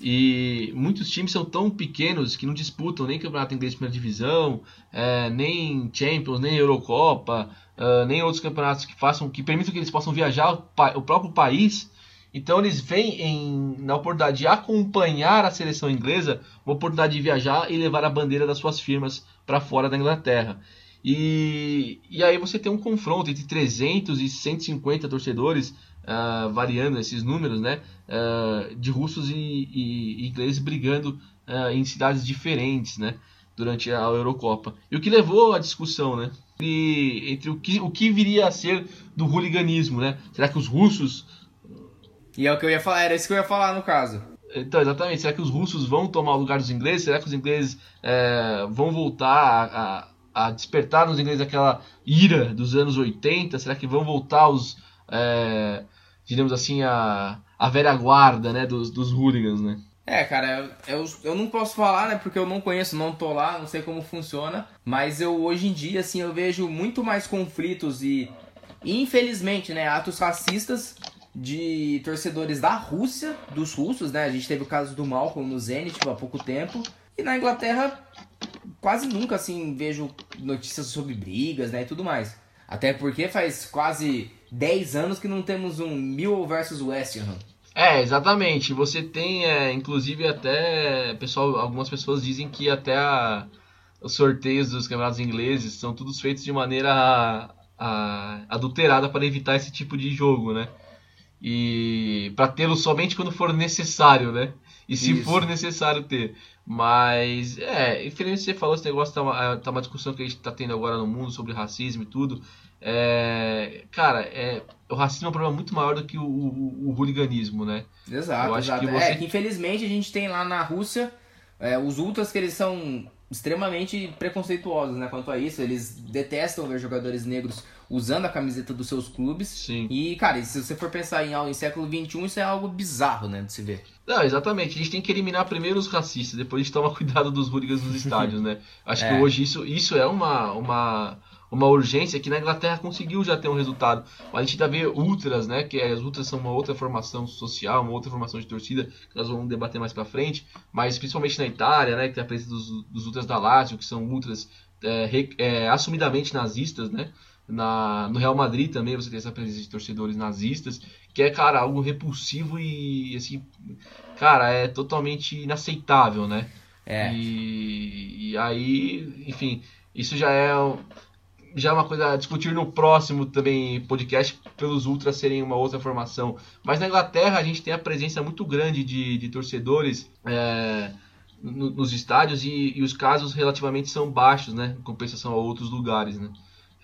E 0.00 0.72
muitos 0.76 1.10
times 1.10 1.32
são 1.32 1.44
tão 1.44 1.68
pequenos 1.68 2.36
que 2.36 2.46
não 2.46 2.54
disputam 2.54 3.06
nem 3.06 3.18
campeonato 3.18 3.54
inglês 3.54 3.72
de 3.72 3.78
primeira 3.78 3.92
divisão, 3.92 4.60
é, 4.92 5.30
nem 5.30 5.90
Champions, 5.92 6.38
nem 6.38 6.56
Eurocopa, 6.56 7.50
uh, 7.76 8.06
nem 8.06 8.22
outros 8.22 8.40
campeonatos 8.40 8.84
que 8.84 8.94
façam, 8.94 9.28
que 9.28 9.42
permitam 9.42 9.72
que 9.72 9.78
eles 9.78 9.90
possam 9.90 10.12
viajar 10.12 10.54
o, 10.54 10.64
o 10.96 11.02
próprio 11.02 11.32
país. 11.32 11.90
Então 12.34 12.58
eles 12.58 12.80
vêm 12.80 13.20
em, 13.20 13.76
na 13.78 13.94
oportunidade 13.94 14.38
de 14.38 14.46
acompanhar 14.46 15.44
a 15.44 15.50
seleção 15.50 15.90
inglesa, 15.90 16.40
uma 16.64 16.74
oportunidade 16.74 17.12
de 17.12 17.20
viajar 17.20 17.70
e 17.70 17.76
levar 17.76 18.04
a 18.04 18.10
bandeira 18.10 18.46
das 18.46 18.58
suas 18.58 18.80
firmas 18.80 19.24
para 19.44 19.60
fora 19.60 19.88
da 19.88 19.96
Inglaterra. 19.96 20.58
E, 21.04 21.98
e 22.08 22.22
aí 22.22 22.38
você 22.38 22.58
tem 22.58 22.70
um 22.70 22.78
confronto 22.78 23.30
entre 23.30 23.44
300 23.44 24.20
e 24.20 24.28
150 24.28 25.08
torcedores, 25.08 25.70
uh, 26.04 26.52
variando 26.52 26.98
esses 26.98 27.22
números, 27.22 27.60
né, 27.60 27.80
uh, 28.08 28.74
de 28.76 28.90
russos 28.90 29.28
e, 29.28 29.34
e, 29.34 30.24
e 30.24 30.28
ingleses 30.28 30.58
brigando 30.58 31.18
uh, 31.48 31.70
em 31.72 31.84
cidades 31.84 32.24
diferentes, 32.24 32.98
né, 32.98 33.16
durante 33.56 33.90
a 33.90 34.00
Eurocopa. 34.00 34.74
E 34.90 34.96
o 34.96 35.00
que 35.00 35.10
levou 35.10 35.52
à 35.52 35.58
discussão, 35.58 36.16
né, 36.16 36.30
entre, 36.54 37.32
entre 37.32 37.50
o, 37.50 37.56
que, 37.56 37.80
o 37.80 37.90
que 37.90 38.10
viria 38.10 38.46
a 38.46 38.52
ser 38.52 38.86
do 39.16 39.26
hooliganismo, 39.26 40.00
né? 40.00 40.18
Será 40.32 40.48
que 40.48 40.58
os 40.58 40.66
russos... 40.66 41.41
E 42.36 42.46
é 42.46 42.52
o 42.52 42.58
que 42.58 42.64
eu 42.64 42.70
ia 42.70 42.80
falar, 42.80 43.02
era 43.02 43.14
isso 43.14 43.26
que 43.26 43.32
eu 43.32 43.38
ia 43.38 43.44
falar 43.44 43.74
no 43.74 43.82
caso. 43.82 44.22
Então, 44.54 44.80
exatamente. 44.80 45.22
Será 45.22 45.32
que 45.32 45.40
os 45.40 45.50
russos 45.50 45.86
vão 45.86 46.06
tomar 46.06 46.34
o 46.34 46.38
lugar 46.38 46.58
dos 46.58 46.70
ingleses? 46.70 47.04
Será 47.04 47.18
que 47.18 47.26
os 47.26 47.32
ingleses 47.32 47.78
é, 48.02 48.66
vão 48.70 48.92
voltar 48.92 49.28
a, 49.34 50.08
a 50.34 50.50
despertar 50.50 51.06
nos 51.06 51.18
ingleses 51.18 51.40
aquela 51.40 51.80
ira 52.04 52.46
dos 52.54 52.74
anos 52.74 52.96
80? 52.98 53.58
Será 53.58 53.74
que 53.74 53.86
vão 53.86 54.04
voltar 54.04 54.48
os, 54.48 54.76
é, 55.10 55.84
digamos 56.24 56.52
assim, 56.52 56.82
a, 56.82 57.38
a 57.58 57.68
velha 57.68 57.94
guarda 57.94 58.52
né, 58.52 58.66
dos, 58.66 58.90
dos 58.90 59.12
hooligans, 59.12 59.60
né? 59.60 59.78
É, 60.04 60.24
cara, 60.24 60.76
eu, 60.88 61.08
eu 61.22 61.34
não 61.34 61.46
posso 61.46 61.76
falar, 61.76 62.08
né, 62.08 62.20
porque 62.20 62.38
eu 62.38 62.44
não 62.44 62.60
conheço, 62.60 62.96
não 62.96 63.12
tô 63.12 63.32
lá, 63.32 63.58
não 63.58 63.68
sei 63.68 63.82
como 63.82 64.02
funciona, 64.02 64.66
mas 64.84 65.20
eu 65.20 65.44
hoje 65.44 65.68
em 65.68 65.72
dia, 65.72 66.00
assim, 66.00 66.20
eu 66.20 66.32
vejo 66.32 66.68
muito 66.68 67.04
mais 67.04 67.28
conflitos 67.28 68.02
e, 68.02 68.28
infelizmente, 68.84 69.72
né, 69.72 69.86
atos 69.86 70.18
racistas 70.18 70.96
de 71.34 72.00
torcedores 72.04 72.60
da 72.60 72.76
Rússia, 72.76 73.36
dos 73.54 73.72
russos, 73.72 74.12
né, 74.12 74.24
a 74.24 74.30
gente 74.30 74.46
teve 74.46 74.62
o 74.62 74.66
caso 74.66 74.94
do 74.94 75.06
Malcolm 75.06 75.48
no 75.48 75.58
Zenit 75.58 75.98
há 76.08 76.14
pouco 76.14 76.42
tempo, 76.42 76.82
e 77.16 77.22
na 77.22 77.36
Inglaterra 77.36 78.06
quase 78.80 79.06
nunca 79.06 79.36
assim 79.36 79.74
vejo 79.74 80.10
notícias 80.38 80.86
sobre 80.86 81.14
brigas, 81.14 81.72
né, 81.72 81.82
e 81.82 81.86
tudo 81.86 82.04
mais. 82.04 82.36
Até 82.68 82.92
porque 82.92 83.28
faz 83.28 83.66
quase 83.66 84.30
10 84.50 84.96
anos 84.96 85.18
que 85.18 85.28
não 85.28 85.42
temos 85.42 85.80
um 85.80 85.94
Millwall 85.94 86.46
versus 86.46 86.80
West 86.80 87.16
Ham. 87.16 87.36
É, 87.74 88.02
exatamente. 88.02 88.72
Você 88.72 89.02
tem, 89.02 89.46
é, 89.46 89.72
inclusive, 89.72 90.26
até 90.26 91.14
pessoal, 91.14 91.56
algumas 91.56 91.88
pessoas 91.88 92.22
dizem 92.22 92.48
que 92.48 92.68
até 92.68 92.96
a, 92.96 93.46
os 94.00 94.14
sorteios 94.14 94.70
dos 94.70 94.86
campeonatos 94.86 95.20
ingleses 95.20 95.74
são 95.74 95.94
todos 95.94 96.20
feitos 96.20 96.44
de 96.44 96.52
maneira 96.52 96.92
a, 96.92 97.50
a, 97.78 98.44
adulterada 98.48 99.08
para 99.08 99.24
evitar 99.24 99.56
esse 99.56 99.72
tipo 99.72 99.96
de 99.96 100.10
jogo, 100.10 100.52
né? 100.52 100.68
E 101.42 102.32
para 102.36 102.46
tê-lo 102.48 102.76
somente 102.76 103.16
quando 103.16 103.32
for 103.32 103.52
necessário, 103.52 104.30
né? 104.30 104.52
E 104.88 104.96
se 104.96 105.12
Isso. 105.12 105.24
for 105.24 105.44
necessário 105.44 106.04
ter. 106.04 106.36
Mas, 106.64 107.58
é, 107.58 108.06
infelizmente 108.06 108.42
você 108.42 108.54
falou 108.54 108.76
esse 108.76 108.84
negócio, 108.84 109.12
tá 109.12 109.22
uma, 109.22 109.56
tá 109.56 109.70
uma 109.70 109.80
discussão 109.80 110.14
que 110.14 110.22
a 110.22 110.24
gente 110.24 110.38
tá 110.38 110.52
tendo 110.52 110.72
agora 110.72 110.96
no 110.96 111.06
mundo 111.06 111.32
sobre 111.32 111.52
racismo 111.52 112.04
e 112.04 112.06
tudo. 112.06 112.40
É, 112.80 113.84
cara, 113.90 114.20
é, 114.22 114.62
o 114.88 114.94
racismo 114.94 115.26
é 115.26 115.28
um 115.28 115.32
problema 115.32 115.54
muito 115.54 115.74
maior 115.74 115.96
do 115.96 116.04
que 116.04 116.16
o, 116.16 116.24
o, 116.24 116.88
o 116.88 116.94
hooliganismo, 116.96 117.64
né? 117.64 117.84
Exato, 118.10 118.56
exato. 118.56 118.86
Que 118.86 118.92
você... 118.92 119.04
É 119.04 119.14
que 119.16 119.24
infelizmente 119.24 119.84
a 119.84 119.88
gente 119.88 120.12
tem 120.12 120.28
lá 120.28 120.44
na 120.44 120.62
Rússia 120.62 121.12
é, 121.58 121.78
os 121.78 121.98
ultras 121.98 122.30
que 122.30 122.38
eles 122.38 122.54
são 122.54 123.08
extremamente 123.30 124.12
preconceituosos 124.18 124.96
né, 124.96 125.08
quanto 125.08 125.30
a 125.30 125.38
isso. 125.38 125.62
Eles 125.62 125.94
detestam 125.94 126.66
ver 126.68 126.78
jogadores 126.78 127.24
negros 127.24 127.64
usando 127.92 128.24
a 128.24 128.28
camiseta 128.30 128.72
dos 128.72 128.88
seus 128.88 129.06
clubes. 129.06 129.48
Sim. 129.48 129.86
E, 129.90 130.16
cara, 130.16 130.42
se 130.42 130.62
você 130.62 130.74
for 130.74 130.88
pensar 130.88 131.26
em, 131.26 131.34
em 131.34 131.52
século 131.52 131.86
XXI, 131.86 132.24
isso 132.24 132.40
é 132.40 132.42
algo 132.42 132.66
bizarro, 132.66 133.28
né, 133.28 133.42
de 133.42 133.52
se 133.52 133.60
ver. 133.60 133.84
Não, 134.06 134.22
exatamente. 134.22 134.74
A 134.74 134.78
gente 134.78 134.90
tem 134.90 135.02
que 135.02 135.12
eliminar 135.12 135.44
primeiro 135.44 135.78
os 135.78 135.86
racistas, 135.86 136.38
depois 136.38 136.62
a 136.62 136.64
gente 136.64 136.72
toma 136.72 136.90
cuidado 136.96 137.30
dos 137.30 137.48
hooligans 137.48 137.82
nos 137.82 137.94
estádios, 137.94 138.40
né? 138.40 138.58
Acho 138.84 139.04
é. 139.04 139.08
que 139.08 139.22
hoje 139.22 139.42
isso, 139.42 139.66
isso 139.66 139.94
é 139.94 140.06
uma, 140.06 140.52
uma, 140.52 141.18
uma 141.50 141.66
urgência 141.66 142.18
que 142.18 142.30
na 142.30 142.38
Inglaterra 142.38 142.78
conseguiu 142.78 143.22
já 143.22 143.36
ter 143.36 143.48
um 143.48 143.54
resultado. 143.54 144.04
A 144.32 144.40
gente 144.40 144.54
ainda 144.54 144.68
vê 144.68 144.86
ultras, 144.86 145.46
né? 145.46 145.62
Que 145.62 145.80
as 145.82 146.00
ultras 146.00 146.26
são 146.26 146.38
uma 146.38 146.50
outra 146.50 146.74
formação 146.74 147.26
social, 147.26 147.82
uma 147.82 147.92
outra 147.92 148.10
formação 148.10 148.40
de 148.40 148.46
torcida, 148.46 148.84
que 148.84 149.14
nós 149.14 149.28
vamos 149.28 149.48
debater 149.48 149.78
mais 149.78 149.92
pra 149.92 150.06
frente. 150.06 150.46
Mas 150.72 150.98
principalmente 150.98 151.38
na 151.38 151.46
Itália, 151.46 151.94
né? 151.94 152.08
Que 152.08 152.14
tem 152.14 152.24
a 152.24 152.26
presença 152.26 152.50
dos, 152.50 152.84
dos 152.86 153.06
ultras 153.06 153.26
da 153.26 153.38
Lazio, 153.38 153.76
que 153.76 153.84
são 153.84 154.02
ultras 154.02 154.48
é, 154.82 155.28
é, 155.38 155.68
assumidamente 155.68 156.34
nazistas, 156.34 156.90
né? 156.90 157.12
Na, 157.48 158.08
no 158.08 158.18
Real 158.18 158.34
Madrid 158.34 158.72
também 158.72 158.96
você 158.96 159.10
tem 159.10 159.18
essa 159.18 159.32
presença 159.32 159.60
de 159.60 159.68
torcedores 159.68 160.16
nazistas, 160.16 160.80
que 161.12 161.22
é, 161.22 161.30
cara, 161.30 161.60
algo 161.60 161.80
repulsivo 161.80 162.58
e, 162.58 163.14
assim, 163.16 163.44
cara, 164.18 164.50
é 164.50 164.68
totalmente 164.68 165.42
inaceitável, 165.42 166.26
né? 166.26 166.48
É. 166.86 167.12
E, 167.12 168.30
e 168.30 168.38
aí, 168.38 169.24
enfim, 169.26 169.62
isso 169.94 170.16
já 170.16 170.30
é, 170.30 170.52
já 171.54 171.70
é 171.70 171.72
uma 171.72 171.84
coisa 171.84 172.12
a 172.12 172.16
discutir 172.16 172.52
no 172.52 172.72
próximo 172.72 173.26
também 173.26 173.80
podcast, 173.82 174.38
pelos 174.56 174.86
ultras 174.86 175.16
serem 175.16 175.42
uma 175.42 175.56
outra 175.56 175.78
formação. 175.78 176.36
Mas 176.64 176.80
na 176.80 176.86
Inglaterra 176.86 177.38
a 177.38 177.44
gente 177.44 177.62
tem 177.62 177.72
a 177.72 177.78
presença 177.78 178.22
muito 178.22 178.44
grande 178.44 178.82
de, 178.82 179.18
de 179.18 179.28
torcedores. 179.28 180.10
É, 180.24 180.92
nos 181.42 181.92
estádios 181.92 182.44
e, 182.44 182.72
e, 182.76 182.82
os 182.82 182.92
casos 182.92 183.34
relativamente 183.34 183.90
são 183.90 184.08
baixos, 184.08 184.54
né, 184.54 184.76
em 184.78 184.82
compensação 184.82 185.32
a 185.32 185.36
outros 185.36 185.70
lugares, 185.70 186.16
né. 186.16 186.30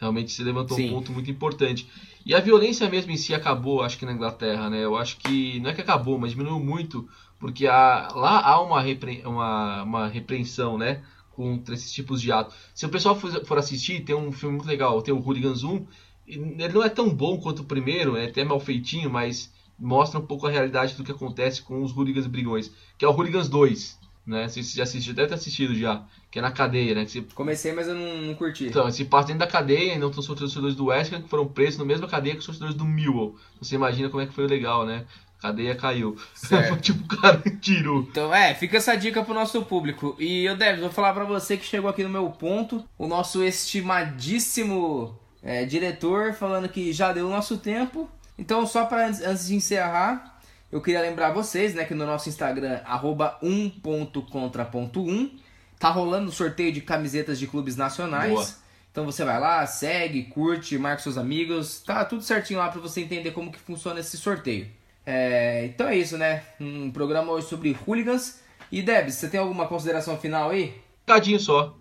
Realmente 0.00 0.32
se 0.32 0.42
levantou 0.42 0.76
Sim. 0.76 0.88
um 0.88 0.94
ponto 0.94 1.12
muito 1.12 1.30
importante. 1.30 1.88
E 2.24 2.34
a 2.34 2.40
violência 2.40 2.88
mesmo 2.88 3.10
em 3.10 3.16
si 3.16 3.34
acabou, 3.34 3.82
acho 3.82 3.98
que 3.98 4.06
na 4.06 4.12
Inglaterra, 4.12 4.70
né? 4.70 4.84
Eu 4.84 4.96
acho 4.96 5.16
que 5.18 5.58
não 5.60 5.70
é 5.70 5.74
que 5.74 5.80
acabou, 5.80 6.18
mas 6.18 6.30
diminuiu 6.30 6.60
muito, 6.60 7.08
porque 7.38 7.66
há, 7.66 8.08
lá 8.14 8.40
há 8.40 8.60
uma, 8.60 8.80
repre, 8.80 9.22
uma, 9.24 9.82
uma 9.82 10.08
repreensão, 10.08 10.78
né? 10.78 11.02
contra 11.38 11.72
esses 11.72 11.92
tipos 11.92 12.20
de 12.20 12.32
ato. 12.32 12.52
Se 12.74 12.84
o 12.84 12.88
pessoal 12.88 13.14
for, 13.14 13.30
for 13.44 13.58
assistir, 13.58 14.04
tem 14.04 14.16
um 14.16 14.32
filme 14.32 14.56
muito 14.56 14.66
legal, 14.66 15.00
tem 15.00 15.14
o 15.14 15.20
Hooligans 15.20 15.62
1. 15.62 15.86
Ele 16.26 16.72
não 16.72 16.82
é 16.82 16.88
tão 16.88 17.08
bom 17.08 17.38
quanto 17.38 17.62
o 17.62 17.64
primeiro, 17.64 18.16
é 18.16 18.26
até 18.26 18.42
mal 18.42 18.58
feitinho, 18.58 19.08
mas 19.08 19.52
mostra 19.78 20.18
um 20.18 20.26
pouco 20.26 20.48
a 20.48 20.50
realidade 20.50 20.96
do 20.96 21.04
que 21.04 21.12
acontece 21.12 21.62
com 21.62 21.80
os 21.80 21.92
hooligans 21.92 22.26
brigões, 22.26 22.72
que 22.98 23.04
é 23.04 23.08
o 23.08 23.12
Hooligans 23.12 23.48
2, 23.48 24.00
né? 24.28 24.46
Você 24.46 24.62
já 24.62 24.82
assistiu, 24.82 25.14
deve 25.14 25.28
ter 25.28 25.34
assistido 25.34 25.74
já, 25.74 26.02
que 26.30 26.38
é 26.38 26.42
na 26.42 26.50
cadeia, 26.50 26.94
né? 26.94 27.04
Que 27.04 27.12
você... 27.12 27.22
Comecei, 27.34 27.72
mas 27.72 27.88
eu 27.88 27.94
não, 27.94 28.18
não 28.18 28.34
curti. 28.34 28.66
Então, 28.66 28.90
se 28.90 29.04
passa 29.06 29.28
dentro 29.28 29.40
da 29.40 29.46
cadeia, 29.46 29.94
então 29.94 30.12
são 30.12 30.20
os 30.20 30.40
torcedores 30.40 30.76
do 30.76 30.86
West 30.86 31.12
Ham 31.12 31.22
que 31.22 31.28
foram 31.28 31.48
presos 31.48 31.78
na 31.78 31.84
mesma 31.84 32.06
cadeia 32.06 32.34
que 32.34 32.40
os 32.40 32.46
torcedores 32.46 32.76
do 32.76 32.84
Millwall. 32.84 33.36
Você 33.60 33.74
imagina 33.74 34.10
como 34.10 34.22
é 34.22 34.26
que 34.26 34.34
foi 34.34 34.46
legal, 34.46 34.84
né? 34.84 35.06
A 35.38 35.42
cadeia 35.42 35.74
caiu. 35.74 36.16
tipo, 36.82 37.02
o 37.02 37.16
cara 37.16 37.42
tirou. 37.58 38.00
Então, 38.00 38.34
é, 38.34 38.54
fica 38.54 38.76
essa 38.76 38.94
dica 38.94 39.24
pro 39.24 39.32
nosso 39.32 39.62
público. 39.62 40.14
E 40.18 40.44
eu, 40.44 40.56
Débora, 40.56 40.82
vou 40.82 40.90
falar 40.90 41.14
para 41.14 41.24
você 41.24 41.56
que 41.56 41.64
chegou 41.64 41.88
aqui 41.88 42.02
no 42.02 42.10
meu 42.10 42.28
ponto, 42.28 42.84
o 42.98 43.06
nosso 43.06 43.42
estimadíssimo 43.42 45.18
é, 45.42 45.64
diretor 45.64 46.34
falando 46.34 46.68
que 46.68 46.92
já 46.92 47.12
deu 47.12 47.26
o 47.26 47.30
nosso 47.30 47.56
tempo. 47.56 48.08
Então, 48.36 48.66
só 48.66 48.84
para 48.84 49.06
antes 49.06 49.46
de 49.48 49.54
encerrar, 49.54 50.37
eu 50.70 50.80
queria 50.80 51.00
lembrar 51.00 51.32
vocês, 51.32 51.74
né, 51.74 51.84
que 51.84 51.94
no 51.94 52.04
nosso 52.06 52.28
Instagram, 52.28 52.80
arroba 52.84 53.38
1.contra.1, 53.42 55.30
tá 55.78 55.90
rolando 55.90 56.28
o 56.28 56.32
sorteio 56.32 56.72
de 56.72 56.80
camisetas 56.80 57.38
de 57.38 57.46
clubes 57.46 57.76
nacionais. 57.76 58.32
Boa. 58.32 58.68
Então 58.90 59.04
você 59.04 59.24
vai 59.24 59.38
lá, 59.38 59.64
segue, 59.66 60.24
curte, 60.24 60.76
marca 60.78 61.02
seus 61.02 61.16
amigos, 61.16 61.80
tá 61.80 62.04
tudo 62.04 62.22
certinho 62.22 62.58
lá 62.58 62.68
para 62.68 62.80
você 62.80 63.00
entender 63.00 63.30
como 63.30 63.52
que 63.52 63.58
funciona 63.58 64.00
esse 64.00 64.16
sorteio. 64.16 64.66
É, 65.06 65.66
então 65.66 65.88
é 65.88 65.96
isso, 65.96 66.18
né? 66.18 66.42
Um 66.60 66.90
programa 66.90 67.32
hoje 67.32 67.46
sobre 67.46 67.76
hooligans. 67.86 68.40
E 68.70 68.82
Debs, 68.82 69.14
você 69.14 69.28
tem 69.28 69.40
alguma 69.40 69.66
consideração 69.66 70.18
final 70.18 70.50
aí? 70.50 70.74
Cadinho 71.06 71.40
só. 71.40 71.74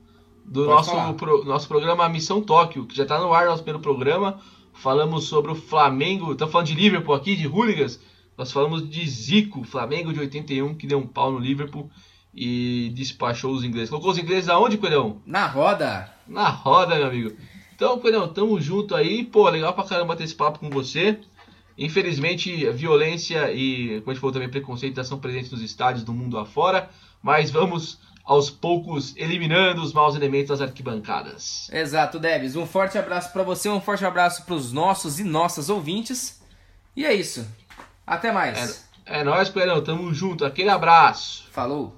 Do 0.45 0.65
Pode 0.65 0.87
nosso, 0.87 1.13
pro- 1.15 1.43
nosso 1.43 1.67
programa 1.67 2.07
Missão 2.07 2.41
Tóquio, 2.41 2.85
que 2.85 2.95
já 2.95 3.05
tá 3.05 3.19
no 3.19 3.33
ar, 3.33 3.47
nosso 3.47 3.63
primeiro 3.63 3.81
programa. 3.81 4.39
Falamos 4.73 5.25
sobre 5.25 5.51
o 5.51 5.55
Flamengo, 5.55 6.31
estamos 6.31 6.51
falando 6.51 6.67
de 6.67 6.75
Liverpool 6.75 7.13
aqui, 7.15 7.35
de 7.35 7.47
hooligans. 7.47 7.99
Nós 8.37 8.51
falamos 8.51 8.87
de 8.87 9.07
Zico, 9.09 9.63
Flamengo 9.63 10.13
de 10.13 10.19
81, 10.19 10.75
que 10.75 10.85
deu 10.85 10.99
um 10.99 11.07
pau 11.07 11.31
no 11.31 11.39
Liverpool 11.39 11.89
e 12.33 12.91
despachou 12.93 13.51
os 13.51 13.63
ingleses. 13.63 13.89
Colocou 13.89 14.11
os 14.11 14.17
ingleses 14.19 14.47
aonde, 14.47 14.77
Coelhão? 14.77 15.21
Na 15.25 15.47
roda! 15.47 16.13
Na 16.27 16.49
roda, 16.49 16.95
meu 16.95 17.07
amigo. 17.07 17.35
Então, 17.75 17.99
Coelhão, 17.99 18.27
tamo 18.27 18.61
junto 18.61 18.95
aí. 18.95 19.23
Pô, 19.23 19.49
legal 19.49 19.73
pra 19.73 19.83
caramba 19.83 20.15
ter 20.15 20.23
esse 20.23 20.35
papo 20.35 20.59
com 20.59 20.69
você. 20.69 21.19
Infelizmente, 21.75 22.69
violência 22.71 23.51
e, 23.51 24.01
como 24.01 24.11
a 24.11 24.13
gente 24.13 24.21
falou 24.21 24.33
também, 24.33 24.49
preconceito 24.49 25.03
são 25.03 25.19
presentes 25.19 25.51
nos 25.51 25.61
estádios 25.61 26.03
do 26.03 26.13
mundo 26.13 26.37
afora. 26.37 26.89
Mas 27.23 27.49
vamos, 27.49 27.99
aos 28.23 28.51
poucos, 28.51 29.15
eliminando 29.15 29.81
os 29.81 29.93
maus 29.93 30.15
elementos 30.15 30.49
das 30.49 30.61
arquibancadas. 30.61 31.69
Exato, 31.71 32.19
Debs. 32.19 32.55
Um 32.55 32.67
forte 32.67 32.97
abraço 32.99 33.31
para 33.33 33.41
você, 33.41 33.67
um 33.69 33.81
forte 33.81 34.05
abraço 34.05 34.45
para 34.45 34.53
os 34.53 34.71
nossos 34.71 35.19
e 35.19 35.23
nossas 35.23 35.69
ouvintes. 35.69 36.39
E 36.95 37.05
é 37.05 37.13
isso. 37.13 37.47
Até 38.07 38.31
mais. 38.31 38.87
É 39.05 39.23
nóis, 39.23 39.49
Coelhão. 39.49 39.83
Tamo 39.83 40.13
junto. 40.13 40.45
Aquele 40.45 40.69
abraço. 40.69 41.45
Falou. 41.51 41.96